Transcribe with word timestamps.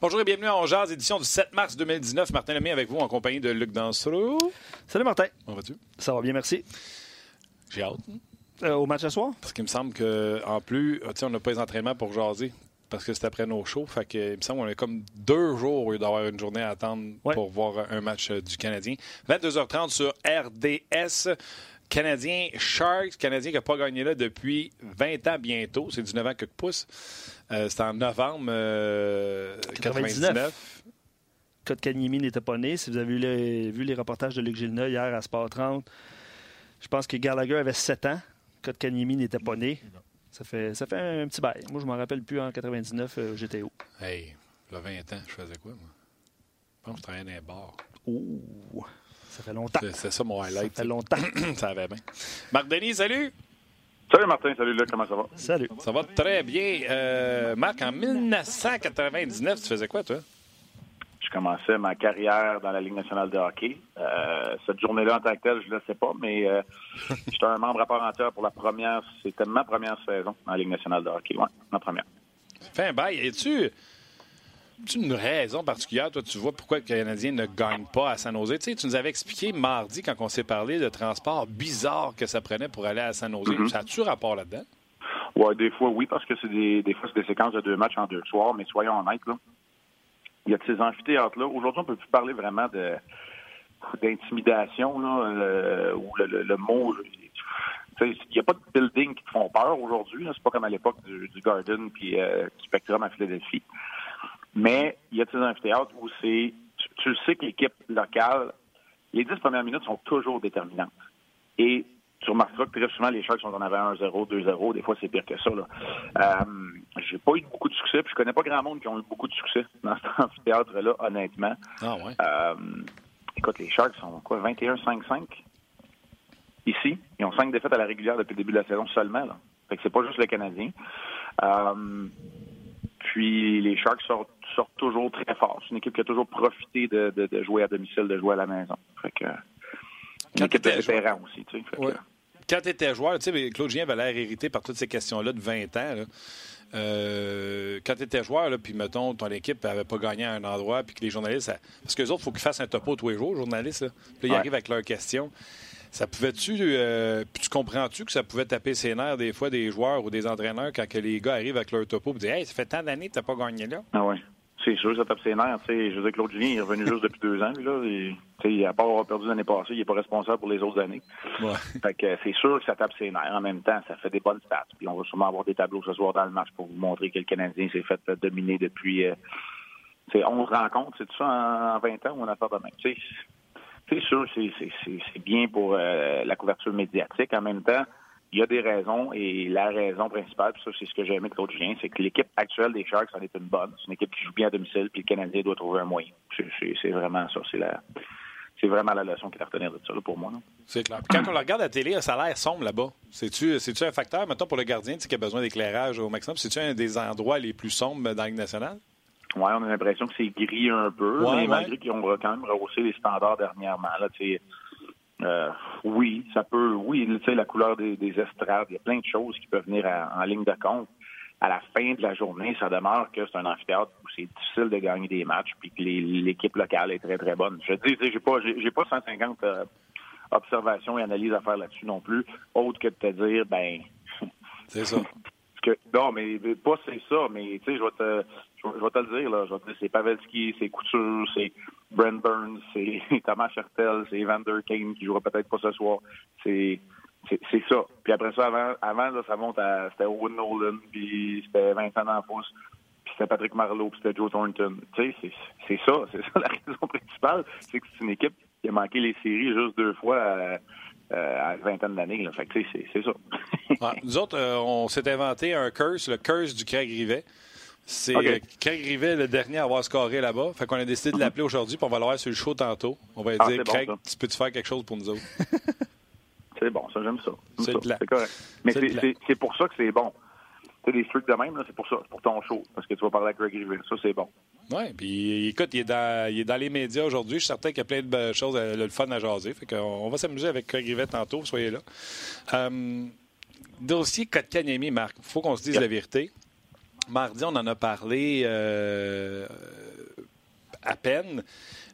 Bonjour 0.00 0.20
et 0.20 0.24
bienvenue 0.24 0.46
à 0.46 0.56
Ongeaz, 0.56 0.92
édition 0.92 1.18
du 1.18 1.24
7 1.24 1.52
mars 1.54 1.76
2019. 1.76 2.30
Martin 2.32 2.54
Lemay 2.54 2.70
avec 2.70 2.88
vous 2.90 2.98
en 2.98 3.08
compagnie 3.08 3.40
de 3.40 3.50
Luc 3.50 3.72
Dansereau. 3.72 4.52
Salut 4.86 5.04
Martin. 5.04 5.26
Comment 5.44 5.56
vas-tu? 5.56 5.74
Ça 5.98 6.12
va 6.12 6.20
bien, 6.20 6.32
merci. 6.34 6.64
J'ai 7.70 7.82
hâte. 7.82 7.96
Euh, 8.62 8.74
au 8.74 8.86
match 8.86 9.04
à 9.04 9.10
soir? 9.10 9.32
Parce 9.40 9.52
qu'il 9.52 9.64
me 9.64 9.68
semble 9.68 9.94
qu'en 9.94 10.60
plus, 10.60 11.00
sais, 11.14 11.24
on 11.24 11.30
n'a 11.30 11.40
pas 11.40 11.50
les 11.50 11.58
entraînements 11.58 11.94
pour 11.94 12.12
jaser 12.12 12.52
parce 12.88 13.04
que 13.04 13.12
c'est 13.14 13.24
après 13.24 13.46
nos 13.46 13.64
shows. 13.64 13.86
Fait 13.86 14.04
que, 14.06 14.32
il 14.32 14.36
me 14.36 14.42
semble 14.42 14.60
qu'on 14.60 14.66
a 14.68 14.74
comme 14.74 15.02
deux 15.16 15.56
jours 15.56 15.86
au 15.86 15.92
lieu 15.92 15.98
d'avoir 15.98 16.24
une 16.26 16.38
journée 16.38 16.62
à 16.62 16.70
attendre 16.70 17.02
Ouais. 17.24 17.34
pour 17.34 17.50
voir 17.50 17.86
un 17.90 18.00
match 18.00 18.30
euh, 18.30 18.40
du 18.40 18.56
Canadien. 18.56 18.94
22h30 19.28 19.88
sur 19.90 20.12
RDS. 20.26 21.34
Canadien 21.88 22.48
Sharks, 22.58 23.16
Canadien 23.16 23.50
qui 23.50 23.56
n'a 23.56 23.62
pas 23.62 23.76
gagné 23.76 24.04
là 24.04 24.14
depuis 24.14 24.72
20 24.82 25.26
ans 25.28 25.38
bientôt. 25.38 25.88
C'est 25.90 26.02
19 26.02 26.26
ans 26.26 26.34
que 26.34 26.44
pousse. 26.46 26.86
Euh, 27.50 27.68
C'était 27.68 27.82
en 27.84 27.94
novembre 27.94 28.46
euh, 28.48 29.56
99. 29.80 30.34
99. 30.34 30.82
Kotkaniemi 31.64 32.18
n'était 32.18 32.40
pas 32.40 32.58
né. 32.58 32.76
Si 32.76 32.90
vous 32.90 32.96
avez 32.96 33.06
vu 33.06 33.18
les, 33.18 33.70
vu 33.70 33.84
les 33.84 33.94
reportages 33.94 34.34
de 34.36 34.42
Luc 34.42 34.56
Gilna 34.56 34.88
hier 34.88 35.02
à 35.02 35.20
Sport 35.22 35.50
30, 35.50 35.88
je 36.80 36.88
pense 36.88 37.06
que 37.06 37.16
Gallagher 37.16 37.56
avait 37.56 37.72
7 37.72 38.06
ans. 38.06 38.20
Kotkaniemi 38.62 39.16
n'était 39.16 39.38
pas 39.38 39.56
né. 39.56 39.80
Ça 40.30 40.44
fait, 40.44 40.74
ça 40.74 40.86
fait 40.86 40.98
un 41.22 41.26
petit 41.28 41.40
bail. 41.40 41.62
Moi, 41.72 41.80
je 41.80 41.86
m'en 41.86 41.96
rappelle 41.96 42.22
plus 42.22 42.40
en 42.40 42.52
99, 42.52 43.18
euh, 43.18 43.36
j'étais 43.36 43.62
où? 43.62 43.70
Hey, 44.00 44.34
là, 44.70 44.80
20 44.80 45.12
ans, 45.14 45.20
je 45.26 45.32
faisais 45.32 45.56
quoi, 45.62 45.72
moi? 45.72 45.88
Je 46.86 46.92
pense 46.92 46.94
que 46.94 46.98
je 46.98 47.02
travaillais 47.02 47.24
dans 47.24 47.32
les 47.32 47.40
bars. 47.40 47.76
Ouh, 48.06 48.84
ça 49.28 49.42
fait 49.42 49.52
longtemps. 49.52 49.80
C'est- 49.82 49.96
C'est 49.96 50.10
ça 50.12 50.22
mon 50.22 50.40
Ça 50.42 50.48
highlight. 50.48 50.76
fait 50.76 50.84
longtemps. 50.84 51.16
ça 51.56 51.68
avait 51.70 51.88
bien. 51.88 51.96
Marc 52.52 52.68
Denis, 52.68 52.94
salut! 52.94 53.32
Salut 54.12 54.26
Martin, 54.26 54.54
salut 54.56 54.72
Luc, 54.72 54.88
comment 54.88 55.04
ça 55.06 55.16
va? 55.16 55.24
Salut. 55.34 55.68
Ça 55.80 55.90
va 55.90 56.04
très 56.04 56.44
bien. 56.44 56.82
Euh, 56.88 57.56
Marc, 57.56 57.82
en 57.82 57.90
1999, 57.90 59.60
tu 59.60 59.68
faisais 59.68 59.88
quoi, 59.88 60.04
toi? 60.04 60.18
Je 61.18 61.28
commençais 61.30 61.76
ma 61.76 61.96
carrière 61.96 62.60
dans 62.60 62.70
la 62.70 62.80
Ligue 62.80 62.94
nationale 62.94 63.30
de 63.30 63.36
hockey. 63.38 63.78
Euh, 63.98 64.56
cette 64.64 64.78
journée-là, 64.78 65.16
en 65.16 65.20
tant 65.20 65.34
que 65.34 65.40
telle, 65.42 65.60
je 65.64 65.68
ne 65.68 65.74
le 65.74 65.82
sais 65.88 65.96
pas, 65.96 66.12
mais 66.20 66.46
euh, 66.46 66.62
j'étais 67.26 67.46
un 67.46 67.58
membre 67.58 67.80
à 67.80 67.86
part 67.86 68.04
entière 68.04 68.30
pour 68.30 68.44
la 68.44 68.52
première, 68.52 69.02
c'était 69.24 69.44
ma 69.44 69.64
première 69.64 69.98
saison 70.06 70.36
dans 70.46 70.52
la 70.52 70.58
Ligue 70.58 70.68
nationale 70.68 71.02
de 71.02 71.08
hockey. 71.08 71.36
Ouais, 71.36 71.48
ma 71.72 71.80
première. 71.80 72.04
Fais 72.74 72.84
un 72.86 72.92
bail. 72.92 73.26
Es-tu 73.26 73.72
une 74.94 75.12
raison 75.12 75.64
particulière, 75.64 76.10
toi, 76.10 76.22
tu 76.22 76.38
vois 76.38 76.52
pourquoi 76.52 76.78
le 76.78 76.84
Canadien 76.84 77.32
ne 77.32 77.46
gagne 77.46 77.84
pas 77.92 78.10
à 78.10 78.16
San 78.16 78.34
Jose? 78.36 78.58
Tu 78.58 78.70
sais, 78.70 78.74
tu 78.76 78.86
nous 78.86 78.94
avais 78.96 79.08
expliqué 79.08 79.52
mardi, 79.52 80.02
quand 80.02 80.14
on 80.20 80.28
s'est 80.28 80.44
parlé, 80.44 80.78
de 80.78 80.88
transport 80.88 81.46
bizarre 81.46 82.14
que 82.16 82.26
ça 82.26 82.40
prenait 82.40 82.68
pour 82.68 82.86
aller 82.86 83.00
à 83.00 83.12
San 83.12 83.32
Jose. 83.32 83.68
Ça 83.70 83.78
a-tu 83.78 84.00
rapport 84.02 84.36
là-dedans? 84.36 84.64
Ouais, 85.34 85.54
des 85.54 85.70
fois, 85.70 85.88
oui, 85.90 86.06
parce 86.06 86.24
que 86.24 86.34
c'est 86.40 86.48
des, 86.48 86.82
des 86.82 86.94
fois, 86.94 87.08
c'est 87.12 87.20
des 87.20 87.26
séquences 87.26 87.52
de 87.52 87.60
deux 87.60 87.76
matchs 87.76 87.98
en 87.98 88.06
deux 88.06 88.22
soirs, 88.26 88.54
mais 88.54 88.64
soyons 88.64 88.98
honnêtes, 89.00 89.26
là. 89.26 89.36
Il 90.46 90.52
y 90.52 90.54
a 90.54 90.58
de 90.58 90.62
ces 90.66 90.80
amphithéâtres-là. 90.80 91.46
Aujourd'hui, 91.46 91.80
on 91.80 91.84
peut 91.84 91.96
plus 91.96 92.08
parler 92.08 92.32
vraiment 92.32 92.68
de 92.68 92.94
d'intimidation, 94.02 94.98
là, 94.98 95.26
euh, 95.26 95.94
ou 95.94 96.10
le, 96.16 96.26
le- 96.26 96.42
le 96.42 96.56
mot. 96.56 96.94
Il 98.00 98.14
n'y 98.32 98.38
a 98.38 98.42
pas 98.42 98.52
de 98.52 98.58
building 98.80 99.14
qui 99.14 99.24
te 99.24 99.30
font 99.30 99.48
peur 99.48 99.80
aujourd'hui. 99.80 100.26
C'est 100.34 100.42
pas 100.42 100.50
comme 100.50 100.64
à 100.64 100.68
l'époque 100.68 100.96
du, 101.06 101.28
du 101.28 101.40
Garden 101.40 101.90
puis 101.90 102.18
euh, 102.20 102.44
du 102.58 102.64
Spectrum 102.64 103.02
à 103.02 103.10
Philadelphie. 103.10 103.62
Mais 104.56 104.96
il 105.12 105.18
y 105.18 105.22
a 105.22 105.24
de 105.24 105.30
ces 105.30 105.38
amphithéâtres 105.38 105.92
où 106.00 106.08
c'est. 106.20 106.52
Tu, 106.78 106.88
tu 106.96 107.08
le 107.10 107.16
sais 107.24 107.36
que 107.36 107.46
l'équipe 107.46 107.72
locale, 107.88 108.52
les 109.12 109.24
dix 109.24 109.36
premières 109.36 109.64
minutes 109.64 109.84
sont 109.84 110.00
toujours 110.04 110.40
déterminantes. 110.40 110.90
Et 111.58 111.86
tu 112.20 112.30
remarqueras 112.30 112.66
que 112.66 112.78
très 112.78 112.88
souvent, 112.94 113.10
les 113.10 113.22
Sharks 113.22 113.40
sont 113.40 113.54
en 113.54 113.60
avait 113.60 113.76
1-0, 113.76 114.28
2-0. 114.28 114.74
Des 114.74 114.82
fois, 114.82 114.96
c'est 115.00 115.08
pire 115.08 115.24
que 115.24 115.38
ça. 115.38 115.50
Là. 115.50 115.66
Euh, 116.18 116.44
j'ai 117.08 117.18
pas 117.18 117.32
eu 117.36 117.42
beaucoup 117.42 117.68
de 117.68 117.74
succès, 117.74 118.02
puis 118.02 118.10
je 118.10 118.16
connais 118.16 118.32
pas 118.32 118.42
grand 118.42 118.62
monde 118.62 118.80
qui 118.80 118.88
ont 118.88 118.98
eu 118.98 119.04
beaucoup 119.08 119.28
de 119.28 119.32
succès 119.32 119.64
dans 119.82 119.94
cet 119.96 120.06
amphithéâtre-là, 120.18 120.94
honnêtement. 120.98 121.54
Ah 121.82 121.94
ouais. 121.96 122.14
Euh, 122.20 122.54
écoute, 123.36 123.58
les 123.58 123.70
Sharks 123.70 123.94
sont 123.96 124.20
quoi, 124.20 124.40
21-5-5 124.40 125.24
ici. 126.66 126.98
Ils 127.18 127.24
ont 127.24 127.32
cinq 127.32 127.52
défaites 127.52 127.72
à 127.72 127.78
la 127.78 127.86
régulière 127.86 128.16
depuis 128.16 128.34
le 128.34 128.38
début 128.38 128.52
de 128.52 128.58
la 128.58 128.64
saison 128.64 128.86
seulement. 128.88 129.24
Là. 129.24 129.36
Fait 129.68 129.76
que 129.76 129.82
c'est 129.82 129.90
pas 129.90 130.04
juste 130.04 130.18
le 130.18 130.26
Canadien. 130.26 130.70
Euh, 131.42 132.08
puis 132.98 133.60
les 133.60 133.76
Sharks 133.76 134.02
sortent, 134.02 134.30
sortent 134.56 134.74
toujours 134.76 135.10
très 135.12 135.34
fort. 135.36 135.60
C'est 135.62 135.70
une 135.70 135.76
équipe 135.76 135.94
qui 135.94 136.00
a 136.00 136.04
toujours 136.04 136.26
profité 136.26 136.88
de, 136.88 137.12
de- 137.14 137.26
de 137.26 137.42
jouer 137.44 137.62
à 137.62 137.68
domicile, 137.68 138.08
de 138.08 138.18
jouer 138.18 138.32
à 138.32 138.36
la 138.36 138.46
maison. 138.46 138.74
Fait 139.02 139.12
que 139.12 139.24
une 139.24 139.30
Quand 140.38 140.44
équipe 140.46 140.62
de 140.64 140.70
vétérans 140.70 141.20
aussi, 141.24 141.44
tu 141.44 141.58
sais. 141.58 141.64
Fait 141.70 141.76
que- 141.76 141.80
Ouais. 141.82 141.92
Quand 142.48 142.60
tu 142.62 142.68
étais 142.68 142.94
joueur, 142.94 143.18
tu 143.18 143.30
sais, 143.32 143.50
Claude 143.50 143.70
Julien 143.70 143.82
avait 143.84 143.96
l'air 143.96 144.16
irrité 144.16 144.48
par 144.50 144.62
toutes 144.62 144.76
ces 144.76 144.86
questions-là 144.88 145.32
de 145.32 145.40
20 145.40 145.76
ans. 145.76 145.94
là. 145.96 146.04
Euh, 146.74 147.80
quand 147.84 147.94
tu 147.94 148.02
étais 148.02 148.22
joueur, 148.24 148.50
là, 148.50 148.58
puis 148.58 148.72
mettons, 148.74 149.14
ton 149.14 149.28
équipe 149.28 149.62
n'avait 149.64 149.84
pas 149.84 149.98
gagné 149.98 150.24
à 150.24 150.32
un 150.32 150.44
endroit, 150.44 150.82
puis 150.82 150.94
que 150.94 151.00
les 151.00 151.10
journalistes. 151.10 151.46
ça- 151.46 151.58
Parce 151.82 151.94
que 151.94 152.02
les 152.02 152.10
autres, 152.10 152.20
il 152.22 152.24
faut 152.24 152.30
qu'ils 152.32 152.40
fassent 152.40 152.60
un 152.60 152.66
topo 152.66 152.96
tous 152.96 153.08
les 153.08 153.16
jours, 153.16 153.32
les 153.32 153.38
journalistes. 153.40 153.82
Là. 153.82 153.88
Puis 153.88 154.04
là, 154.12 154.20
ils 154.22 154.30
Ouais. 154.32 154.36
arrivent 154.38 154.54
avec 154.54 154.68
leurs 154.68 154.82
questions. 154.82 155.30
Ça 155.90 156.06
pouvait-tu. 156.06 156.56
euh, 156.60 157.24
puis 157.32 157.44
tu 157.44 157.48
comprends-tu 157.48 158.04
que 158.04 158.12
ça 158.12 158.22
pouvait 158.22 158.44
taper 158.44 158.74
ses 158.74 158.94
nerfs 158.94 159.16
des 159.16 159.32
fois 159.32 159.48
des 159.48 159.70
joueurs 159.70 160.04
ou 160.04 160.10
des 160.10 160.26
entraîneurs 160.26 160.70
quand 160.74 160.86
que 160.88 160.98
les 160.98 161.20
gars 161.20 161.34
arrivent 161.34 161.56
avec 161.56 161.70
leur 161.70 161.86
topo 161.86 162.10
et 162.10 162.18
disent 162.18 162.28
Hey, 162.30 162.44
ça 162.46 162.52
fait 162.54 162.66
tant 162.66 162.82
d'années 162.82 163.08
que 163.08 163.14
tu 163.14 163.18
n'as 163.18 163.22
pas 163.22 163.34
gagné 163.36 163.66
là? 163.66 163.82
Ah 163.92 164.04
ouais. 164.04 164.16
C'est 164.66 164.76
sûr, 164.78 164.96
ça 164.96 165.04
tape 165.04 165.20
ses 165.22 165.36
nerfs. 165.36 165.60
Je 165.68 165.94
veux 165.94 166.02
dire, 166.02 166.10
Claude 166.10 166.32
Julien 166.32 166.48
il 166.48 166.56
est 166.56 166.60
revenu 166.60 166.84
juste 166.88 167.04
depuis 167.04 167.20
deux 167.20 167.40
ans. 167.40 167.52
Lui, 167.56 167.64
là, 167.64 168.16
et, 168.44 168.66
à 168.66 168.72
part 168.72 168.86
avoir 168.86 169.06
perdu 169.06 169.28
l'année 169.28 169.44
passée, 169.44 169.74
il 169.74 169.78
n'est 169.78 169.84
pas 169.84 169.94
responsable 169.94 170.38
pour 170.38 170.48
les 170.48 170.60
autres 170.60 170.80
années. 170.80 171.02
Ouais. 171.40 171.54
Fait 171.80 171.94
que 171.94 172.18
c'est 172.24 172.34
sûr 172.34 172.58
que 172.58 172.64
ça 172.64 172.74
tape 172.74 172.90
ses 172.98 173.12
nerfs. 173.12 173.32
En 173.32 173.40
même 173.40 173.62
temps, 173.62 173.80
ça 173.86 173.94
fait 173.94 174.10
des 174.10 174.18
bonnes 174.18 174.40
stats. 174.44 174.66
Puis 174.76 174.88
on 174.88 174.96
va 174.96 175.04
sûrement 175.04 175.28
avoir 175.28 175.44
des 175.44 175.54
tableaux 175.54 175.84
ce 175.84 175.92
soir 175.92 176.12
dans 176.12 176.24
le 176.24 176.32
match 176.32 176.48
pour 176.56 176.66
vous 176.66 176.76
montrer 176.76 177.12
que 177.12 177.20
le 177.20 177.24
Canadien 177.24 177.68
s'est 177.68 177.82
fait 177.82 178.00
euh, 178.08 178.16
dominer 178.16 178.58
depuis 178.58 179.06
euh, 179.06 179.14
c'est 180.10 180.24
11 180.24 180.48
rencontres. 180.48 180.96
C'est 180.98 181.06
tout 181.06 181.16
ça 181.16 181.26
en, 181.26 181.76
en 181.76 181.78
20 181.78 182.06
ans 182.06 182.16
ou 182.16 182.22
on 182.22 182.28
a 182.28 182.34
fait 182.34 182.46
de 182.50 182.62
même. 182.62 182.96
C'est 183.88 184.00
sûr, 184.00 184.26
c'est 184.34 185.24
bien 185.24 185.46
pour 185.46 185.74
euh, 185.74 186.24
la 186.24 186.34
couverture 186.34 186.72
médiatique. 186.72 187.32
En 187.32 187.42
même 187.42 187.62
temps, 187.62 187.84
il 188.32 188.40
y 188.40 188.42
a 188.42 188.46
des 188.46 188.60
raisons 188.60 189.12
et 189.12 189.48
la 189.48 189.68
raison 189.68 190.08
principale, 190.08 190.52
puis 190.52 190.62
ça, 190.64 190.70
c'est 190.78 190.86
ce 190.86 190.94
que 190.94 191.04
j'ai 191.04 191.14
aimé 191.14 191.28
de 191.28 191.34
Claude 191.34 191.50
Julien, 191.50 191.74
c'est 191.80 191.88
que 191.88 192.02
l'équipe 192.02 192.26
actuelle 192.36 192.72
des 192.72 192.84
Sharks 192.84 193.08
en 193.14 193.20
est 193.20 193.34
une 193.34 193.44
bonne. 193.44 193.72
C'est 193.78 193.86
une 193.86 193.92
équipe 193.94 194.14
qui 194.14 194.24
joue 194.24 194.32
bien 194.32 194.48
à 194.48 194.50
domicile, 194.50 194.90
puis 194.92 195.02
le 195.02 195.06
Canadien 195.06 195.42
doit 195.42 195.54
trouver 195.54 195.80
un 195.80 195.84
moyen. 195.84 196.10
C'est, 196.36 196.90
vraiment 196.90 197.28
ça. 197.28 197.40
C'est 197.50 197.58
la, 197.58 197.80
c'est 198.60 198.66
vraiment 198.66 198.94
la 198.94 199.04
leçon 199.04 199.30
qu'il 199.30 199.40
a 199.40 199.44
à 199.44 199.46
retenir 199.46 199.70
de 199.70 199.80
ça 199.86 199.94
là, 199.94 200.00
pour 200.00 200.18
moi. 200.18 200.32
C'est 200.66 200.82
clair. 200.82 200.98
Puis 200.98 201.16
quand 201.16 201.28
on 201.28 201.32
le 201.32 201.38
regarde 201.38 201.60
à 201.60 201.64
la 201.64 201.70
télé, 201.70 202.00
ça 202.00 202.14
a 202.14 202.26
l'air 202.26 202.36
sombre 202.36 202.64
là-bas. 202.64 202.88
C'est-tu, 203.10 203.54
un 203.84 203.92
facteur, 203.92 204.26
mettons, 204.26 204.46
pour 204.46 204.56
le 204.56 204.64
gardien 204.64 204.96
qui 204.96 205.14
a 205.14 205.18
besoin 205.18 205.40
d'éclairage 205.40 205.98
au 205.98 206.08
maximum? 206.08 206.36
C'est-tu 206.36 206.58
un 206.58 206.74
des 206.74 206.98
endroits 206.98 207.38
les 207.38 207.52
plus 207.52 207.70
sombres 207.70 208.02
dans 208.02 208.22
la 208.22 208.28
Ligue 208.28 208.38
nationale? 208.38 208.78
Ouais, 209.36 209.52
on 209.52 209.62
a 209.62 209.68
l'impression 209.68 210.06
que 210.06 210.14
c'est 210.16 210.30
gris 210.30 210.70
un 210.70 210.90
peu, 210.90 211.20
Ouais, 211.22 211.36
mais 211.36 211.42
ouais. 211.42 211.46
malgré 211.46 211.76
qu'ils 211.76 211.90
ont 211.90 212.02
quand 212.16 212.30
même 212.30 212.44
rehaussé 212.44 212.80
les 212.80 212.92
standards 212.94 213.36
dernièrement. 213.36 213.88
Là, 214.00 214.08
euh, 215.22 215.50
oui, 215.84 216.26
ça 216.34 216.44
peut, 216.44 216.74
oui, 216.74 217.06
tu 217.06 217.24
sais, 217.24 217.34
la 217.34 217.44
couleur 217.44 217.76
des, 217.76 217.96
des 217.96 218.18
estrades, 218.20 218.66
il 218.70 218.74
y 218.74 218.76
a 218.76 218.80
plein 218.80 218.98
de 218.98 219.04
choses 219.04 219.38
qui 219.38 219.46
peuvent 219.46 219.64
venir 219.64 219.86
à- 219.86 220.12
en 220.20 220.24
ligne 220.24 220.44
de 220.44 220.54
compte. 220.60 220.88
À 221.40 221.48
la 221.48 221.60
fin 221.76 221.92
de 221.94 222.00
la 222.00 222.14
journée, 222.14 222.56
ça 222.58 222.68
demeure 222.70 223.10
que 223.12 223.26
c'est 223.26 223.36
un 223.36 223.44
amphithéâtre 223.44 223.90
où 224.02 224.08
c'est 224.16 224.24
difficile 224.26 224.70
de 224.70 224.78
gagner 224.78 225.06
des 225.08 225.24
matchs, 225.24 225.50
puis 225.60 225.70
que 225.70 225.82
l'équipe 225.82 226.56
locale 226.56 226.92
est 226.92 226.98
très 226.98 227.18
très 227.18 227.36
bonne. 227.36 227.58
Je 227.68 227.74
dis, 227.74 227.96
tu 227.96 228.06
sais, 228.06 228.12
j'ai 228.12 228.20
pas, 228.20 228.40
j'ai 228.40 228.70
pas 228.70 228.84
150 228.88 229.42
euh, 229.44 229.64
observations 230.30 230.98
et 230.98 231.02
analyses 231.02 231.32
à 231.34 231.40
faire 231.40 231.56
là-dessus 231.58 231.86
non 231.86 232.00
plus, 232.00 232.24
autre 232.54 232.78
que 232.78 232.88
de 232.88 232.94
te 232.94 233.06
dire, 233.28 233.44
ben, 233.46 233.80
C'est 234.68 234.84
ça. 234.86 234.96
que, 235.62 235.76
non, 235.94 236.10
mais 236.12 236.38
pas 236.62 236.76
c'est 236.86 237.00
ça, 237.08 237.28
mais 237.30 237.60
tu 237.64 237.72
sais, 237.72 237.78
je 237.78 237.82
vais 237.82 237.90
te 237.98 238.24
je 238.64 238.82
vais 238.82 238.90
te 238.90 238.98
le 238.98 239.20
dire, 239.20 239.30
là. 239.30 239.44
Je 239.46 239.52
vais 239.54 239.60
te 239.60 239.66
dire, 239.66 239.76
c'est 239.78 239.88
Pavelski, 239.88 240.54
c'est 240.58 240.68
Couture, 240.70 241.26
c'est 241.34 241.52
Brent 241.90 242.20
Burns, 242.20 242.60
c'est 242.72 243.00
Thomas 243.26 243.48
Chertel, 243.48 244.04
c'est 244.10 244.20
Evander 244.20 244.60
Kane 244.66 244.94
qui 244.94 245.04
jouera 245.04 245.20
peut-être 245.20 245.48
pas 245.48 245.58
ce 245.58 245.72
soir. 245.72 245.98
C'est 246.42 246.80
ça. 247.68 247.84
Puis 248.04 248.12
après 248.12 248.32
ça, 248.32 248.46
avant, 248.80 249.22
ça 249.26 249.36
monte 249.36 249.58
à 249.58 249.90
c'était 249.90 250.04
Owen 250.04 250.36
Nolan, 250.36 250.78
puis 250.90 251.42
c'était 251.46 251.72
Vincent 251.72 252.04
D'Ampousse, 252.04 252.52
puis 253.04 253.12
c'était 253.16 253.26
Patrick 253.26 253.54
Marleau, 253.54 253.90
puis 253.90 254.00
c'était 254.02 254.16
Joe 254.16 254.30
Thornton. 254.30 254.76
Tu 254.94 255.12
sais, 255.20 255.32
c'est 255.66 255.80
ça, 255.86 255.94
c'est 256.12 256.22
ça 256.22 256.40
la 256.40 256.48
raison 256.66 256.86
principale, 256.86 257.44
c'est 257.60 257.80
que 257.80 257.86
c'est 257.92 258.04
une 258.04 258.10
équipe 258.10 258.34
qui 258.62 258.68
a 258.68 258.72
manqué 258.72 259.00
les 259.00 259.14
séries 259.22 259.52
juste 259.52 259.76
deux 259.76 259.94
fois 259.94 260.20
à, 260.20 260.58
euh, 261.12 261.50
à 261.50 261.54
une 261.56 261.62
vingtaine 261.62 261.94
d'années. 261.94 262.28
Fait 262.32 262.48
c'est 262.92 263.02
ça. 263.02 263.12
Nous 264.02 264.18
autres, 264.18 264.36
euh, 264.36 264.58
on 264.58 264.88
s'est 264.88 265.08
inventé 265.08 265.54
un 265.54 265.70
curse, 265.70 266.08
le 266.08 266.16
curse 266.16 266.54
du 266.54 266.64
Craig 266.64 266.88
Rivet. 266.88 267.24
C'est 267.88 268.14
Craig 268.60 268.84
Rivet, 268.84 269.14
le 269.14 269.28
dernier 269.28 269.58
à 269.58 269.62
avoir 269.62 269.84
scoré 269.84 270.20
là-bas. 270.20 270.50
Fait 270.56 270.66
qu'on 270.66 270.74
a 270.76 270.84
décidé 270.84 271.12
de 271.12 271.18
l'appeler 271.18 271.42
aujourd'hui, 271.44 271.76
puis 271.76 271.86
on 271.86 271.88
va 271.88 272.00
l'avoir 272.00 272.18
sur 272.18 272.30
le 272.30 272.34
show 272.34 272.52
tantôt. 272.52 272.98
On 273.14 273.22
va 273.22 273.30
lui 273.32 273.38
Ah, 273.40 273.46
dire, 273.48 273.62
bon, 273.64 273.72
Craig, 273.72 273.86
ça. 273.88 273.94
tu 274.10 274.16
peux-tu 274.16 274.36
faire 274.36 274.50
quelque 274.50 274.66
chose 274.66 274.82
pour 274.84 274.96
nous 274.96 275.08
autres? 275.08 275.20
C'est 276.58 276.70
bon, 276.70 276.82
ça, 276.92 277.00
j'aime 277.02 277.18
ça. 277.24 277.30
C'est 277.60 278.06
correct. 278.06 278.32
Mais 278.64 278.72
C'est 279.26 279.34
pour 279.38 279.54
ça 279.56 279.68
que 279.68 279.74
c'est 279.76 279.92
bon. 279.92 280.12
Tu 280.84 280.92
sais, 280.92 280.92
des 280.98 281.06
trucs 281.08 281.28
de 281.28 281.34
même, 281.34 281.62
c'est 281.66 281.74
pour 281.74 281.86
ça, 281.86 281.96
c'est 282.00 282.08
pour 282.08 282.22
ton 282.22 282.40
show. 282.42 282.62
Parce 282.74 282.86
que 282.86 282.94
tu 282.94 283.00
vas 283.04 283.10
parler 283.10 283.26
avec 283.26 283.36
Greg 283.38 283.52
Rivet. 283.52 283.76
Ça, 283.88 283.96
c'est 284.00 284.12
bon. 284.14 284.28
Oui, 284.70 284.92
puis 284.96 285.48
écoute, 285.48 285.68
il 285.74 285.80
est, 285.80 285.84
dans, 285.84 286.32
il 286.32 286.40
est 286.40 286.44
dans 286.44 286.56
les 286.56 286.70
médias 286.70 287.04
aujourd'hui. 287.04 287.34
Je 287.34 287.40
suis 287.40 287.46
certain 287.48 287.68
qu'il 287.70 287.78
y 287.78 287.80
a 287.80 287.84
plein 287.84 288.02
de 288.02 288.32
choses, 288.32 288.54
euh, 288.56 288.74
le 288.74 288.88
fun 288.88 289.10
à 289.10 289.18
jaser. 289.18 289.52
Fait 289.52 289.66
qu'on 289.66 289.76
on 289.76 290.08
va 290.08 290.16
s'amuser 290.16 290.48
avec 290.48 290.66
Craig 290.66 290.86
Rivet 290.86 291.06
tantôt, 291.06 291.44
soyez 291.44 291.70
là. 291.70 291.80
Euh, 292.54 293.04
dossier 293.80 294.24
Kotkaniemi, 294.26 294.90
Marc, 294.90 295.16
il 295.18 295.24
faut 295.24 295.42
qu'on 295.42 295.56
se 295.56 295.62
dise 295.62 295.74
Yep. 295.74 295.82
la 295.82 295.88
vérité. 295.88 296.30
Mardi, 297.08 297.44
on 297.44 297.48
en 297.48 297.66
a 297.66 297.74
parlé. 297.74 298.42
euh, 298.44 299.46
à 300.82 300.96
peine. 300.96 301.42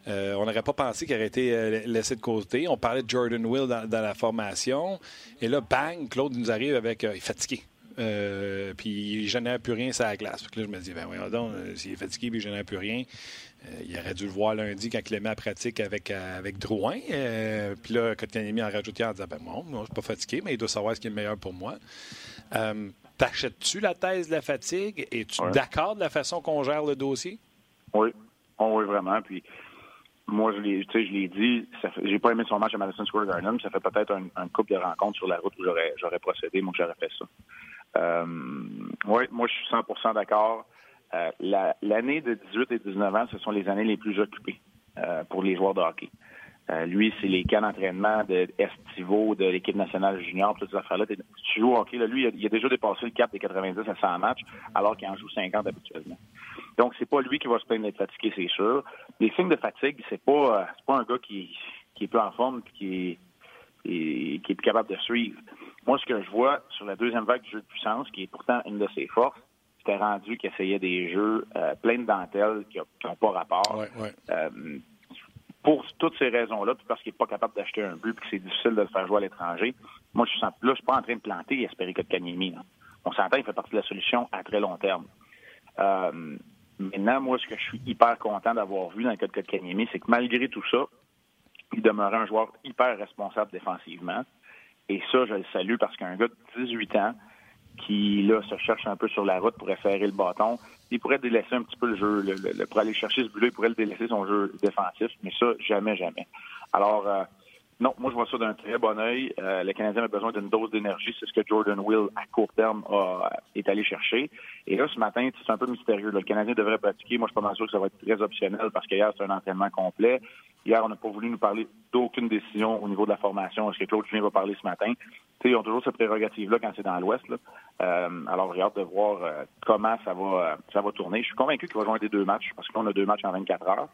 on 0.06 0.44
n'aurait 0.44 0.62
pas 0.62 0.72
pensé 0.72 1.06
qu'il 1.06 1.14
aurait 1.14 1.26
été 1.26 1.86
laissé 1.86 2.16
de 2.16 2.20
côté. 2.20 2.68
On 2.68 2.76
parlait 2.76 3.02
de 3.02 3.08
Jordan 3.08 3.44
Will 3.46 3.66
dans, 3.66 3.88
la 3.90 4.14
formation. 4.14 5.00
Et 5.40 5.48
là, 5.48 5.60
bang, 5.60 6.08
Claude 6.08 6.36
nous 6.36 6.50
arrive 6.50 6.74
avec. 6.74 7.02
il 7.02 7.16
est 7.16 7.20
fatigué. 7.20 7.62
puis 8.76 9.22
il 9.22 9.28
génère 9.28 9.60
plus 9.60 9.72
rien 9.72 9.92
sur 9.92 10.04
la 10.04 10.16
glace. 10.16 10.42
là, 10.42 10.48
je 10.62 10.66
me 10.66 10.78
dis, 10.78 10.92
ben 10.92 11.06
voyons 11.06 11.30
donc, 11.30 11.52
s'il 11.76 11.92
est 11.92 11.96
fatigué 11.96 12.30
puis 12.30 12.38
il 12.40 12.42
génère 12.42 12.64
plus 12.64 12.76
rien, 12.76 13.04
il 13.86 13.98
aurait 13.98 14.14
dû 14.14 14.24
le 14.24 14.30
voir 14.30 14.54
lundi 14.54 14.90
quand 14.90 15.00
il 15.08 15.14
l'a 15.14 15.20
mis 15.20 15.28
à 15.28 15.34
pratique 15.34 15.80
avec, 15.80 16.10
avec 16.10 16.58
Drouin. 16.58 16.98
puis 17.82 17.94
là, 17.94 18.14
Kotkaniemi 18.14 18.62
en 18.62 18.70
rajouté 18.70 19.04
en 19.04 19.12
disant, 19.12 19.26
ben 19.28 19.38
moi, 19.40 19.64
je 19.70 19.84
suis 19.84 19.94
pas 19.94 20.02
fatigué, 20.02 20.42
mais 20.44 20.54
il 20.54 20.58
doit 20.58 20.68
savoir 20.68 20.94
ce 20.96 21.00
qui 21.00 21.06
est 21.06 21.10
le 21.10 21.16
meilleur 21.16 21.38
pour 21.38 21.54
moi. 21.54 21.78
T'achètes-tu 23.22 23.78
la 23.78 23.94
thèse 23.94 24.28
de 24.28 24.34
la 24.34 24.42
fatigue? 24.42 25.06
Es-tu 25.12 25.42
d'accord 25.52 25.94
de 25.94 26.00
la 26.00 26.10
façon 26.10 26.42
qu'on 26.42 26.64
gère 26.64 26.84
le 26.84 26.96
dossier? 26.96 27.38
Oui. 27.94 28.12
Oh, 28.58 28.72
oui, 28.74 28.84
vraiment. 28.84 29.22
Puis 29.22 29.44
moi, 30.26 30.52
je 30.52 30.58
l'ai, 30.58 30.82
je 30.82 30.98
l'ai 30.98 31.28
dit, 31.28 31.68
j'ai 32.02 32.18
pas 32.18 32.32
aimé 32.32 32.42
son 32.48 32.58
match 32.58 32.74
à 32.74 32.78
Madison 32.78 33.04
Square 33.04 33.26
Garden, 33.26 33.60
ça 33.60 33.70
fait 33.70 33.78
peut-être 33.78 34.12
un, 34.34 34.48
couple 34.48 34.72
de 34.72 34.78
rencontres 34.78 35.18
sur 35.18 35.28
la 35.28 35.36
route 35.36 35.52
où 35.56 35.62
j'aurais, 35.62 35.94
j'aurais 36.00 36.18
procédé, 36.18 36.62
moi, 36.62 36.72
j'aurais 36.76 36.96
fait 36.98 37.10
ça. 37.16 37.24
Euh, 37.98 38.26
oui, 39.06 39.24
moi, 39.30 39.46
je 39.46 39.52
suis 39.52 39.66
100% 39.72 40.14
d'accord. 40.14 40.66
Euh, 41.14 41.30
l'année 41.80 42.22
de 42.22 42.34
18 42.34 42.72
et 42.72 42.78
19 42.80 43.14
ans, 43.14 43.26
ce 43.30 43.38
sont 43.38 43.52
les 43.52 43.68
années 43.68 43.84
les 43.84 43.98
plus 43.98 44.18
occupées 44.18 44.60
euh, 44.98 45.22
pour 45.30 45.44
les 45.44 45.54
joueurs 45.54 45.74
de 45.74 45.80
hockey. 45.80 46.10
Euh, 46.72 46.86
lui, 46.86 47.12
c'est 47.20 47.26
les 47.26 47.44
cas 47.44 47.60
d'entraînement 47.60 48.24
de 48.24 48.48
estivaux 48.56 49.34
de 49.34 49.44
l'équipe 49.44 49.76
nationale 49.76 50.22
junior, 50.22 50.56
toutes 50.58 50.70
ces 50.70 50.76
affaires-là. 50.76 51.04
Tu 51.06 51.60
joues 51.60 51.72
au 51.72 51.76
hockey, 51.76 51.98
là, 51.98 52.06
lui, 52.06 52.22
il 52.34 52.46
a, 52.46 52.48
déjà 52.48 52.68
dépassé 52.68 53.04
le 53.04 53.10
cap 53.10 53.30
des 53.30 53.38
90 53.38 53.78
à 53.88 53.94
100 53.94 54.18
matchs, 54.18 54.40
alors 54.74 54.96
qu'il 54.96 55.08
en 55.08 55.16
joue 55.16 55.28
50 55.28 55.66
habituellement. 55.66 56.16
Donc, 56.78 56.94
c'est 56.98 57.08
pas 57.08 57.20
lui 57.20 57.38
qui 57.38 57.48
va 57.48 57.58
se 57.58 57.66
plaindre 57.66 57.84
d'être 57.84 57.98
fatigué, 57.98 58.32
c'est 58.34 58.48
sûr. 58.48 58.84
Les 59.20 59.30
signes 59.32 59.50
de 59.50 59.56
fatigue, 59.56 60.02
c'est 60.08 60.22
pas, 60.22 60.60
euh, 60.60 60.64
pas 60.86 60.96
un 60.96 61.04
gars 61.04 61.18
qui, 61.22 61.54
qui 61.94 62.04
est 62.04 62.08
peu 62.08 62.20
en 62.20 62.32
forme 62.32 62.62
et 62.64 62.70
qui 62.78 63.08
est, 63.10 63.18
qui 63.84 64.52
est 64.52 64.54
plus 64.54 64.64
capable 64.64 64.88
de 64.88 64.96
suivre. 65.00 65.38
Moi, 65.86 65.98
ce 65.98 66.06
que 66.06 66.22
je 66.22 66.30
vois 66.30 66.60
sur 66.70 66.86
la 66.86 66.96
deuxième 66.96 67.24
vague 67.24 67.42
du 67.42 67.50
jeu 67.50 67.60
de 67.60 67.66
puissance, 67.66 68.08
qui 68.12 68.22
est 68.22 68.28
pourtant 68.28 68.62
une 68.64 68.78
de 68.78 68.88
ses 68.94 69.08
forces, 69.08 69.38
c'était 69.78 69.96
rendu 69.96 70.38
qu'il 70.38 70.48
essayait 70.50 70.78
des 70.78 71.12
jeux 71.12 71.44
euh, 71.56 71.74
pleins 71.82 71.98
de 71.98 72.04
dentelles 72.04 72.64
qui 72.70 72.78
n'ont 72.78 73.16
pas 73.16 73.30
rapport. 73.30 73.76
Ouais, 73.76 73.88
ouais 74.00 74.12
pour 75.62 75.84
toutes 75.98 76.16
ces 76.18 76.28
raisons-là, 76.28 76.74
puis 76.74 76.84
parce 76.88 77.00
qu'il 77.02 77.12
n'est 77.12 77.18
pas 77.18 77.26
capable 77.26 77.54
d'acheter 77.54 77.82
un 77.82 77.96
but, 77.96 78.14
puis 78.14 78.22
que 78.22 78.26
c'est 78.30 78.42
difficile 78.42 78.74
de 78.74 78.82
le 78.82 78.88
faire 78.88 79.06
jouer 79.06 79.18
à 79.18 79.20
l'étranger, 79.20 79.74
moi, 80.14 80.26
je 80.26 80.32
suis, 80.32 80.40
là, 80.40 80.52
je 80.62 80.74
suis 80.74 80.84
pas 80.84 80.96
en 80.96 81.02
train 81.02 81.14
de 81.14 81.20
planter 81.20 81.60
et 81.60 81.64
espérer 81.64 81.94
que 81.94 82.02
Kanyemi. 82.02 82.54
On 83.04 83.12
s'entend, 83.12 83.36
il 83.36 83.44
fait 83.44 83.52
partie 83.52 83.70
de 83.70 83.76
la 83.76 83.82
solution 83.82 84.28
à 84.32 84.42
très 84.42 84.60
long 84.60 84.76
terme. 84.76 85.06
Euh, 85.78 86.36
maintenant, 86.78 87.20
moi, 87.20 87.38
ce 87.38 87.46
que 87.46 87.56
je 87.56 87.62
suis 87.62 87.80
hyper 87.86 88.18
content 88.18 88.54
d'avoir 88.54 88.90
vu 88.90 89.04
dans 89.04 89.10
le 89.10 89.16
cas 89.16 89.26
de 89.26 89.40
Kanyemi, 89.40 89.88
c'est 89.92 90.00
que 90.00 90.08
malgré 90.10 90.48
tout 90.48 90.62
ça, 90.70 90.84
il 91.74 91.82
demeurait 91.82 92.18
un 92.18 92.26
joueur 92.26 92.52
hyper 92.64 92.98
responsable 92.98 93.50
défensivement. 93.50 94.24
Et 94.88 95.00
ça, 95.10 95.24
je 95.26 95.34
le 95.34 95.44
salue 95.52 95.76
parce 95.78 95.96
qu'un 95.96 96.16
gars 96.16 96.28
de 96.28 96.64
18 96.64 96.96
ans 96.96 97.14
qui, 97.78 98.22
là, 98.22 98.40
se 98.48 98.56
cherche 98.56 98.86
un 98.86 98.96
peu 98.96 99.08
sur 99.08 99.24
la 99.24 99.38
route 99.38 99.56
pour 99.56 99.70
efférer 99.70 100.06
le 100.06 100.12
bâton, 100.12 100.58
il 100.90 101.00
pourrait 101.00 101.18
délaisser 101.18 101.54
un 101.54 101.62
petit 101.62 101.76
peu 101.76 101.86
le 101.86 101.96
jeu. 101.96 102.22
Le, 102.22 102.66
pour 102.66 102.80
aller 102.80 102.94
chercher 102.94 103.22
ce 103.22 103.28
but-là, 103.28 103.46
il 103.48 103.52
pourrait 103.52 103.70
le 103.70 103.74
délaisser 103.74 104.08
son 104.08 104.26
jeu 104.26 104.52
défensif, 104.62 105.10
mais 105.22 105.32
ça, 105.38 105.46
jamais, 105.66 105.96
jamais. 105.96 106.26
Alors, 106.72 107.06
euh, 107.06 107.24
non, 107.82 107.94
moi, 107.98 108.12
je 108.12 108.14
vois 108.14 108.26
ça 108.30 108.38
d'un 108.38 108.54
très 108.54 108.78
bon 108.78 108.96
œil. 108.96 109.34
Euh, 109.40 109.64
le 109.64 109.72
Canadien 109.72 110.04
a 110.04 110.08
besoin 110.08 110.30
d'une 110.30 110.48
dose 110.48 110.70
d'énergie. 110.70 111.16
C'est 111.18 111.26
ce 111.26 111.32
que 111.32 111.40
Jordan 111.44 111.80
Will, 111.80 112.10
à 112.14 112.26
court 112.30 112.52
terme, 112.54 112.84
est 113.56 113.68
allé 113.68 113.82
chercher. 113.82 114.30
Et 114.68 114.76
là, 114.76 114.86
ce 114.86 115.00
matin, 115.00 115.28
c'est 115.44 115.52
un 115.52 115.58
peu 115.58 115.66
mystérieux. 115.66 116.12
Le 116.12 116.22
Canadien 116.22 116.54
devrait 116.54 116.78
pratiquer. 116.78 117.18
Moi, 117.18 117.26
je 117.26 117.32
suis 117.32 117.44
pas 117.44 117.54
sûr 117.56 117.66
que 117.66 117.72
ça 117.72 117.80
va 117.80 117.86
être 117.86 117.98
très 117.98 118.22
optionnel 118.22 118.70
parce 118.72 118.86
qu'hier, 118.86 119.12
c'est 119.18 119.24
un 119.24 119.30
entraînement 119.30 119.68
complet. 119.70 120.20
Hier, 120.64 120.80
on 120.84 120.88
n'a 120.88 120.94
pas 120.94 121.08
voulu 121.08 121.28
nous 121.28 121.38
parler 121.38 121.66
d'aucune 121.92 122.28
décision 122.28 122.80
au 122.80 122.88
niveau 122.88 123.04
de 123.04 123.10
la 123.10 123.16
formation. 123.16 123.68
Est-ce 123.68 123.80
que 123.80 123.84
Claude 123.86 124.06
Julien 124.06 124.22
va 124.22 124.30
parler 124.30 124.56
ce 124.62 124.64
matin? 124.64 124.92
ils 125.44 125.56
ont 125.56 125.64
toujours 125.64 125.82
cette 125.82 125.96
prérogative-là 125.96 126.60
quand 126.60 126.70
c'est 126.76 126.84
dans 126.84 127.00
l'Ouest. 127.00 127.24
Euh, 127.28 128.26
alors, 128.28 128.54
j'ai 128.54 128.62
hâte 128.62 128.76
de 128.76 128.82
voir 128.82 129.24
euh, 129.24 129.44
comment 129.66 129.96
ça 130.04 130.14
va, 130.14 130.56
ça 130.72 130.80
va 130.80 130.92
tourner. 130.92 131.22
Je 131.22 131.26
suis 131.26 131.34
convaincu 131.34 131.66
qu'il 131.66 131.76
va 131.76 131.84
jouer 131.84 131.98
des 131.98 132.08
deux 132.08 132.24
matchs 132.24 132.52
parce 132.54 132.68
qu'on 132.68 132.86
a 132.86 132.92
deux 132.92 133.06
matchs 133.06 133.24
en 133.24 133.32
24 133.32 133.68
heures. 133.68 133.88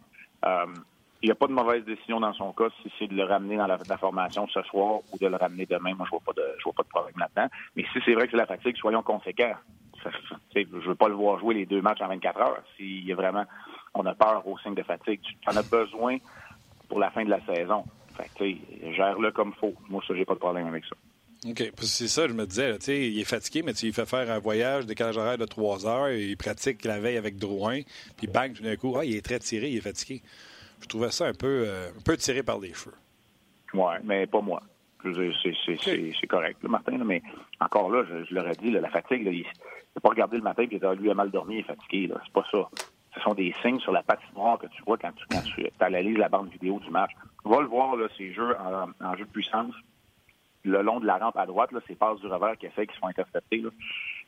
Il 1.22 1.26
n'y 1.26 1.32
a 1.32 1.34
pas 1.34 1.48
de 1.48 1.52
mauvaise 1.52 1.84
décision 1.84 2.20
dans 2.20 2.32
son 2.32 2.52
cas 2.52 2.68
si 2.82 2.92
c'est 2.98 3.08
de 3.08 3.14
le 3.14 3.24
ramener 3.24 3.56
dans 3.56 3.66
la, 3.66 3.78
formation 3.98 4.46
ce 4.48 4.62
soir 4.62 5.00
ou 5.12 5.18
de 5.18 5.26
le 5.26 5.36
ramener 5.36 5.66
demain. 5.66 5.94
Moi, 5.94 6.06
je 6.06 6.10
vois 6.10 6.22
pas 6.24 6.32
de, 6.32 6.44
je 6.58 6.64
vois 6.64 6.72
pas 6.72 6.84
de 6.84 6.88
problème 6.88 7.14
là-dedans. 7.18 7.48
Mais 7.74 7.84
si 7.92 7.98
c'est 8.04 8.14
vrai 8.14 8.26
que 8.26 8.32
c'est 8.32 8.36
la 8.36 8.46
fatigue, 8.46 8.76
soyons 8.76 9.02
conséquents. 9.02 9.54
je 10.04 10.60
ne 10.60 10.80
veux 10.80 10.94
pas 10.94 11.08
le 11.08 11.14
voir 11.14 11.40
jouer 11.40 11.54
les 11.54 11.66
deux 11.66 11.82
matchs 11.82 12.00
en 12.02 12.08
24 12.08 12.40
heures. 12.40 12.62
S'il 12.76 13.04
y 13.04 13.12
a 13.12 13.16
vraiment, 13.16 13.44
on 13.94 14.06
a 14.06 14.14
peur 14.14 14.46
au 14.46 14.56
signe 14.58 14.74
de 14.74 14.82
fatigue. 14.82 15.20
Tu 15.22 15.36
en 15.48 15.56
as 15.56 15.68
besoin 15.68 16.18
pour 16.88 17.00
la 17.00 17.10
fin 17.10 17.24
de 17.24 17.30
la 17.30 17.44
saison. 17.44 17.84
Gère-le 18.40 19.30
comme 19.32 19.52
faut. 19.54 19.74
Moi, 19.88 20.02
ça, 20.06 20.14
j'ai 20.14 20.24
pas 20.24 20.34
de 20.34 20.40
problème 20.40 20.66
avec 20.68 20.84
ça. 20.84 20.96
OK. 21.48 21.72
C'est 21.82 22.08
ça, 22.08 22.26
je 22.26 22.32
me 22.32 22.46
disais. 22.46 22.76
il 22.88 23.20
est 23.20 23.24
fatigué, 23.24 23.62
mais 23.62 23.72
tu 23.72 23.92
fait 23.92 24.06
faire 24.06 24.30
un 24.30 24.38
voyage, 24.38 24.86
décalage 24.86 25.16
horaire 25.16 25.38
de 25.38 25.46
trois 25.46 25.86
heures, 25.86 26.10
il 26.10 26.36
pratique 26.36 26.84
la 26.84 26.98
veille 26.98 27.16
avec 27.16 27.36
Drouin, 27.36 27.80
puis 28.16 28.26
bang, 28.26 28.52
tout 28.52 28.62
d'un 28.62 28.76
coup, 28.76 28.96
ah, 28.98 29.04
il 29.04 29.14
est 29.14 29.24
très 29.24 29.38
tiré, 29.38 29.68
il 29.68 29.76
est 29.76 29.82
fatigué. 29.82 30.22
Je 30.80 30.86
trouvais 30.86 31.10
ça 31.10 31.26
un 31.26 31.34
peu, 31.34 31.64
euh, 31.66 31.90
un 31.90 32.02
peu 32.04 32.16
tiré 32.16 32.42
par 32.42 32.58
les 32.58 32.72
cheveux. 32.72 32.96
Oui, 33.74 33.92
mais 34.04 34.26
pas 34.26 34.40
moi. 34.40 34.62
C'est 35.02 36.26
correct, 36.26 36.62
Martin, 36.64 36.98
mais 37.04 37.22
encore 37.60 37.90
là, 37.90 38.04
je, 38.04 38.34
l'aurais 38.34 38.56
dit, 38.56 38.70
la 38.70 38.88
fatigue, 38.88 39.22
il 39.24 39.42
n'a 39.42 40.00
pas 40.02 40.08
regardé 40.08 40.36
le 40.36 40.42
matin 40.42 40.64
et 40.64 40.68
il 40.70 40.84
a 40.84 40.94
lui 40.94 41.10
a 41.10 41.14
mal 41.14 41.30
dormi, 41.30 41.56
il 41.56 41.60
est 41.60 41.62
fatigué. 41.62 42.10
C'est 42.24 42.32
pas 42.32 42.44
ça. 42.50 42.68
Ce 43.14 43.20
sont 43.20 43.34
des 43.34 43.54
signes 43.62 43.80
sur 43.80 43.92
la 43.92 44.02
patinoire 44.02 44.58
que 44.58 44.66
tu 44.66 44.82
vois 44.84 44.98
quand 44.98 45.12
tu, 45.12 45.24
quand 45.30 45.42
tu 45.42 45.66
analyses 45.80 46.18
la 46.18 46.28
bande 46.28 46.50
vidéo 46.50 46.78
du 46.80 46.90
match. 46.90 47.12
Va 47.44 47.60
le 47.60 47.68
voir, 47.68 47.96
là, 47.96 48.08
ces 48.16 48.32
jeux 48.32 48.56
en 48.58 49.16
jeu 49.16 49.24
de 49.24 49.30
puissance 49.30 49.74
le 50.64 50.82
long 50.82 51.00
de 51.00 51.06
la 51.06 51.18
rampe 51.18 51.36
à 51.36 51.46
droite, 51.46 51.72
là, 51.72 51.80
ces 51.86 51.94
passes 51.94 52.20
du 52.20 52.26
revers 52.26 52.56
qui 52.58 52.68
fait 52.68 52.86
qui 52.86 52.96
sont 52.98 53.06
interceptées. 53.06 53.62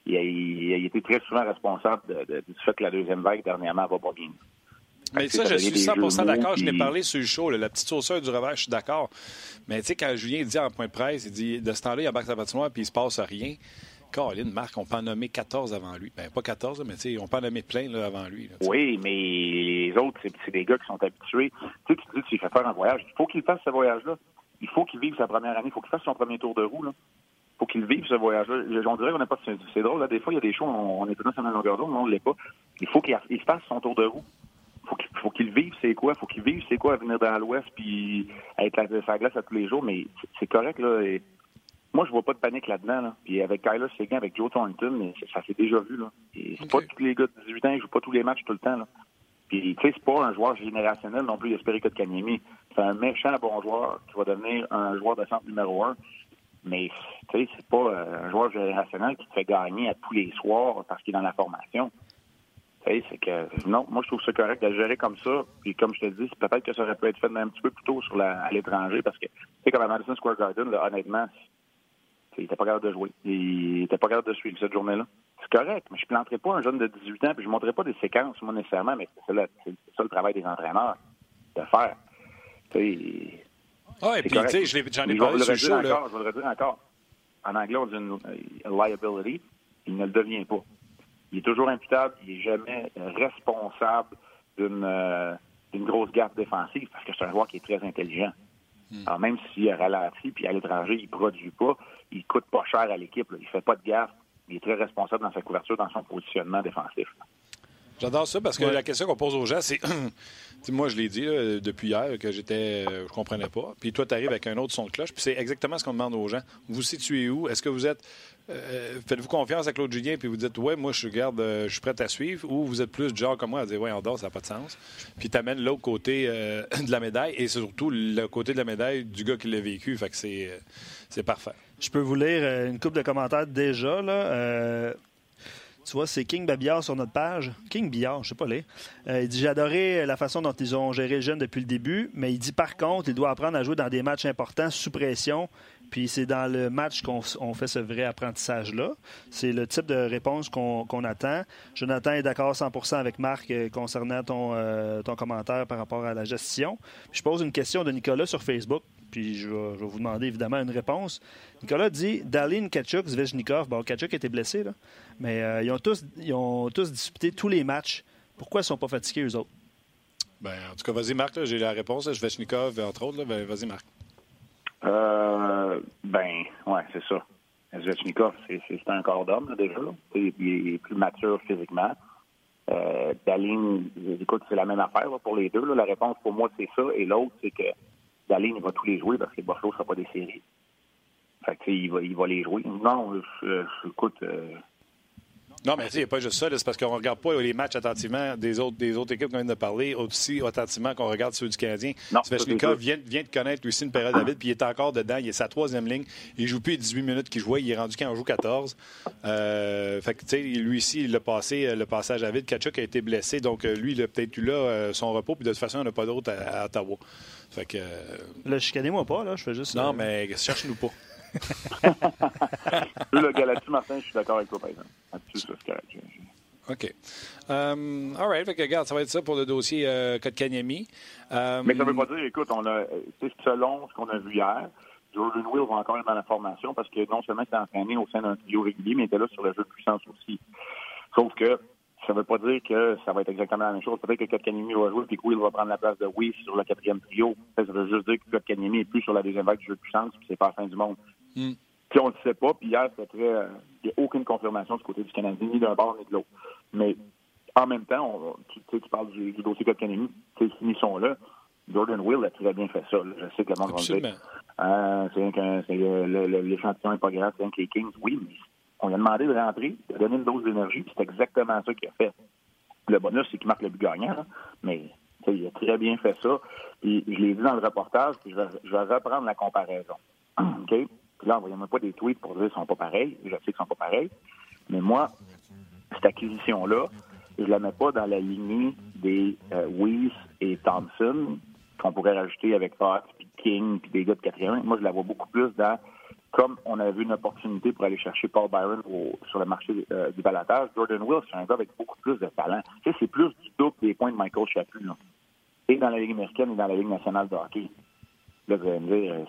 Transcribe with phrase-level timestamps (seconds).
[0.07, 3.99] Il, a, il, été très souvent responsable du fait que la deuxième vague dernièrement va
[3.99, 4.31] pas bien.
[5.13, 6.57] Mais ça, je suis 100 d'accord.
[6.57, 7.51] Je l'ai parlé sur le show.
[7.51, 9.11] la petite sauceur du revers, je suis d'accord.
[9.69, 12.03] Mais tu sais, quand Julien dit en point de presse, il dit de ce temps-là,
[12.03, 13.55] il y a sa patinoire puis il se passe rien.
[14.13, 16.13] Caroline, Marc, on peut en nommer 14 avant lui.
[16.17, 18.51] Ben, pas 14, mais on peut en nommer plein là, avant lui.
[18.63, 21.53] oui, mais les autres, c'est des gars qui sont habitués.
[21.87, 23.07] Tu sais, tu dis, tu fais faire un voyage.
[23.07, 24.17] Il faut qu'il fasse ce voyage-là
[24.61, 25.69] il faut qu'il vive sa première année.
[25.69, 26.83] Il faut qu'il fasse son premier tour de roue.
[26.83, 26.93] Là.
[26.93, 28.63] Il faut qu'il vive ce voyage-là.
[28.87, 29.39] On dirait qu'on n'a pas.
[29.75, 30.07] C'est drôle, là.
[30.07, 32.07] Des fois, il y a des choses, on, est dans la longueur d'onde, mais on
[32.07, 32.35] ne l'est pas.
[32.81, 34.25] Il faut qu'il fasse son tour de roue.
[34.85, 36.15] Il faut qu'il vive c'est quoi.
[36.17, 39.43] Il faut qu'il vive c'est quoi venir dans l'Ouest puis être à sa glace à
[39.43, 39.83] tous les jours.
[39.83, 40.07] Mais
[40.39, 41.03] c'est correct, là.
[41.93, 43.01] moi, je vois pas de panique là-dedans.
[43.03, 43.17] Là.
[43.25, 45.97] Puis avec Kyler Seguin, avec Joe Thornton, ça, s'est déjà vu.
[45.97, 46.11] Là.
[46.35, 48.53] c'est pas tous les gars de 18 ans, ils jouent pas tous les matchs tout
[48.53, 48.77] le temps.
[48.77, 48.87] Là.
[49.51, 52.41] Puis, tu sais, c'est pas un joueur générationnel non plus d'espérer que de Kanyemi.
[52.75, 55.97] C'est un méchant bon joueur qui va devenir un joueur de centre numéro un.
[56.65, 56.89] Mais,
[57.31, 60.31] tu sais, c'est pas euh, un joueur générationnel qui te fait gagner à tous les
[60.41, 61.91] soirs parce qu'il est dans la formation.
[62.85, 65.45] C'est que, non, moi, je trouve ça correct de gérer comme ça.
[65.61, 67.71] Puis, comme je te dis, peut-être que ça aurait pu être fait un petit peu
[67.71, 69.33] plus tôt sur la, à l'étranger parce que, tu
[69.65, 71.27] sais, comme à Madison Square Garden, là, honnêtement,
[72.39, 73.13] il était pas capable de jouer.
[73.25, 75.07] Il était pas capable de suivre cette journée-là
[75.41, 77.53] c'est correct, mais je ne planterai pas un jeune de 18 ans, puis je ne
[77.53, 80.97] montrerai pas des séquences, moi, nécessairement, mais c'est ça, le travail des entraîneurs,
[81.57, 81.97] de faire.
[84.03, 85.75] Oui, puis tu sais, j'en ai, parlé sur le show.
[85.75, 86.79] Encore, je vais le redire encore.
[87.45, 88.19] En anglais, on dit une,
[88.65, 89.41] liability.
[89.87, 90.63] Il ne le devient pas.
[91.33, 94.17] Il est toujours imputable, il n'est jamais responsable
[94.59, 95.35] d'une euh,
[95.75, 98.33] grosse gaffe défensive parce que c'est un joueur qui est très intelligent.
[98.91, 99.05] Hmm.
[99.07, 101.77] Alors, même s'il a ralenti, puis à l'étranger, il ne produit pas,
[102.11, 103.29] il coûte pas cher à l'équipe.
[103.39, 104.11] Il ne fait pas de gaffe
[104.51, 107.09] il est très responsable dans sa couverture, dans son positionnement défensif.
[108.01, 109.79] J'adore ça parce que la question qu'on pose aux gens, c'est.
[110.71, 112.87] moi, je l'ai dit depuis hier que j'étais.
[112.89, 113.75] Euh, je comprenais pas.
[113.79, 115.13] Puis toi, tu arrives avec un autre son de cloche.
[115.13, 116.41] Puis c'est exactement ce qu'on demande aux gens.
[116.69, 117.47] Vous situez où?
[117.49, 118.03] Est-ce que vous êtes.
[118.51, 121.73] Euh, faites-vous confiance à Claude Julien puis vous dites ouais moi je garde euh, je
[121.73, 124.01] suis prêt à suivre ou vous êtes plus genre comme moi à dire ouais on
[124.01, 124.77] dort ça n'a pas de sens
[125.19, 129.05] puis tu amènes l'autre côté de la médaille et surtout le côté de la médaille
[129.05, 130.61] du gars qui l'a vécu fait que c'est
[131.09, 134.03] c'est parfait je peux vous lire une coupe de commentaires déjà
[135.91, 137.51] tu vois, c'est King Babillard sur notre page.
[137.71, 138.65] King Billard, je sais pas les.
[139.09, 141.67] Euh, il dit J'ai adoré la façon dont ils ont géré le jeune depuis le
[141.67, 144.71] début, mais il dit par contre, il doit apprendre à jouer dans des matchs importants
[144.71, 145.49] sous pression.
[145.91, 148.93] Puis c'est dans le match qu'on fait ce vrai apprentissage-là.
[149.31, 151.43] C'est le type de réponse qu'on attend.
[151.75, 156.15] Jonathan est d'accord 100% avec Marc euh, concernant ton, euh, ton commentaire par rapport à
[156.15, 156.79] la gestion.
[157.13, 160.71] je pose une question de Nicolas sur Facebook puis je vais, vous demander évidemment une
[160.71, 161.21] réponse.
[161.63, 163.69] Nicolas dit Dalin, Kachuk, Zvechnikov.
[163.69, 164.73] Bon, Kachuk était blessé, là,
[165.19, 168.05] mais euh, ils, ont tous, ils ont tous disputé tous les matchs.
[168.37, 169.51] Pourquoi ils ne sont pas fatigués, eux autres?
[170.41, 172.11] Ben, en tout cas, vas-y, Marc, j'ai la réponse.
[172.11, 173.25] Zvechnikov, entre autres.
[173.25, 173.85] Ben, vas-y, Marc.
[174.85, 175.50] Euh,
[176.05, 177.25] ben, ouais, c'est ça.
[177.73, 179.81] Zvechnikov, c'est un corps d'homme, déjà.
[180.15, 181.93] Il est plus mature physiquement.
[182.71, 185.75] Euh, Daline, écoute, c'est la même affaire pour les deux.
[185.75, 186.83] La réponse pour moi, c'est ça.
[186.97, 187.71] Et l'autre, c'est que
[188.29, 190.43] Daline, il va tous les jouer parce que Buffalo ne sera pas des séries.
[191.45, 192.63] Fait que, il va, il va les jouer.
[192.65, 194.55] Non, je, écoute, euh,
[195.67, 196.49] non, mais il n'y a pas juste ça.
[196.51, 199.39] C'est parce qu'on ne regarde pas les matchs attentivement des autres, des autres équipes qu'on
[199.39, 201.93] vient de parler, aussi attentivement qu'on regarde ceux du Canadien.
[202.25, 205.19] Svechnikov vient, vient de connaître aussi une période David, puis il est encore dedans.
[205.19, 206.05] Il est sa troisième ligne.
[206.39, 207.61] Il joue plus les 18 minutes qu'il jouait.
[207.61, 208.75] Il est rendu quand on joue 14.
[209.27, 212.47] Euh, fait que, tu sais, lui ici, il a passé euh, le passage à vide.
[212.47, 213.41] Kachuk a été blessé.
[213.41, 215.35] Donc, euh, lui, il a peut-être eu là son repos.
[215.35, 216.97] Puis de toute façon, on n'a pas d'autre à, Ottawa.
[217.51, 217.79] Fait que.
[218.47, 219.37] Là, chicanez-moi pas, là.
[219.37, 219.75] Je fais juste.
[219.75, 220.91] Non, mais cherche-nous pas.
[223.13, 224.89] Le Martin, je suis d'accord avec toi, par exemple.
[226.69, 226.95] OK.
[227.49, 228.47] Um, all right.
[228.47, 230.87] Fait que, regarde, ça va être ça pour le dossier euh, Kotkaniemi.
[231.31, 232.85] Um, mais ça veut pas dire, écoute, on a,
[233.45, 234.69] selon ce qu'on a vu hier,
[235.15, 237.97] Jordan Will va encore être dans la formation parce que non seulement il s'est entraîné
[237.97, 240.39] au sein d'un trio régulier, mais il était là sur le jeu de puissance aussi.
[241.15, 241.59] Sauf que
[242.07, 243.99] ça ne veut pas dire que ça va être exactement la même chose.
[244.01, 246.57] Peut-être que Kotkaniemi va jouer et que Will va prendre la place de Weiss sur
[246.57, 247.35] le quatrième trio.
[247.57, 249.81] Ça veut juste dire que Kotkaniemi est plus sur la deuxième vague du jeu de
[249.81, 250.97] puissance puis c'est pas la fin du monde.
[251.37, 251.53] Mm.
[251.91, 252.55] Puis on ne le sait pas.
[252.55, 253.29] Puis hier, c'était très.
[253.29, 253.49] Euh,
[253.83, 256.29] il n'y a aucune confirmation du côté du Canadien, ni d'un bord ni de l'autre.
[256.73, 256.97] Mais
[257.57, 260.51] en même temps, tu, tu parles du, du dossier Kotkaniemi, ces
[261.01, 261.17] là
[261.73, 262.99] Jordan Will a très bien fait ça.
[263.19, 264.17] Je sais que le monde va dire.
[264.61, 265.09] Euh,
[265.67, 268.35] c'est l'échantillon n'est pas grave, c'est un que les Kings, oui, mais
[268.83, 271.89] on lui a demandé de rentrer, de donner une dose d'énergie, c'est exactement ça qu'il
[271.89, 272.13] a fait.
[272.89, 274.25] Le bonus, c'est qu'il marque le but gagnant,
[274.63, 274.91] mais
[275.27, 276.41] il a très bien fait ça.
[276.81, 279.95] Puis je l'ai dit dans le reportage, puis je vais, reprendre la comparaison.
[280.39, 280.69] OK?
[280.69, 283.19] Puis là, envoyez-moi pas des tweets pour dire qu'ils sont pas pareils.
[283.25, 284.11] Je sais qu'ils sont pas pareils.
[284.71, 285.09] Mais moi,
[285.95, 286.87] cette acquisition-là,
[287.39, 291.39] je la mets pas dans la lignée des euh, Weiss et Thompson
[291.79, 294.63] qu'on pourrait rajouter avec Fox, puis King, puis des gars de quatrième.
[294.65, 295.79] Moi, je la vois beaucoup plus dans
[296.33, 298.83] comme on a vu une opportunité pour aller chercher Paul Byron
[299.31, 302.27] sur le marché euh, du balatage, Jordan Will, c'est un gars avec beaucoup plus de
[302.37, 302.63] talent.
[302.83, 304.81] Tu sais, c'est plus du double des points de Michael Chaput,
[305.69, 307.69] Et dans la Ligue américaine et dans la Ligue nationale de hockey.
[308.49, 309.27] Là, vous allez me dire,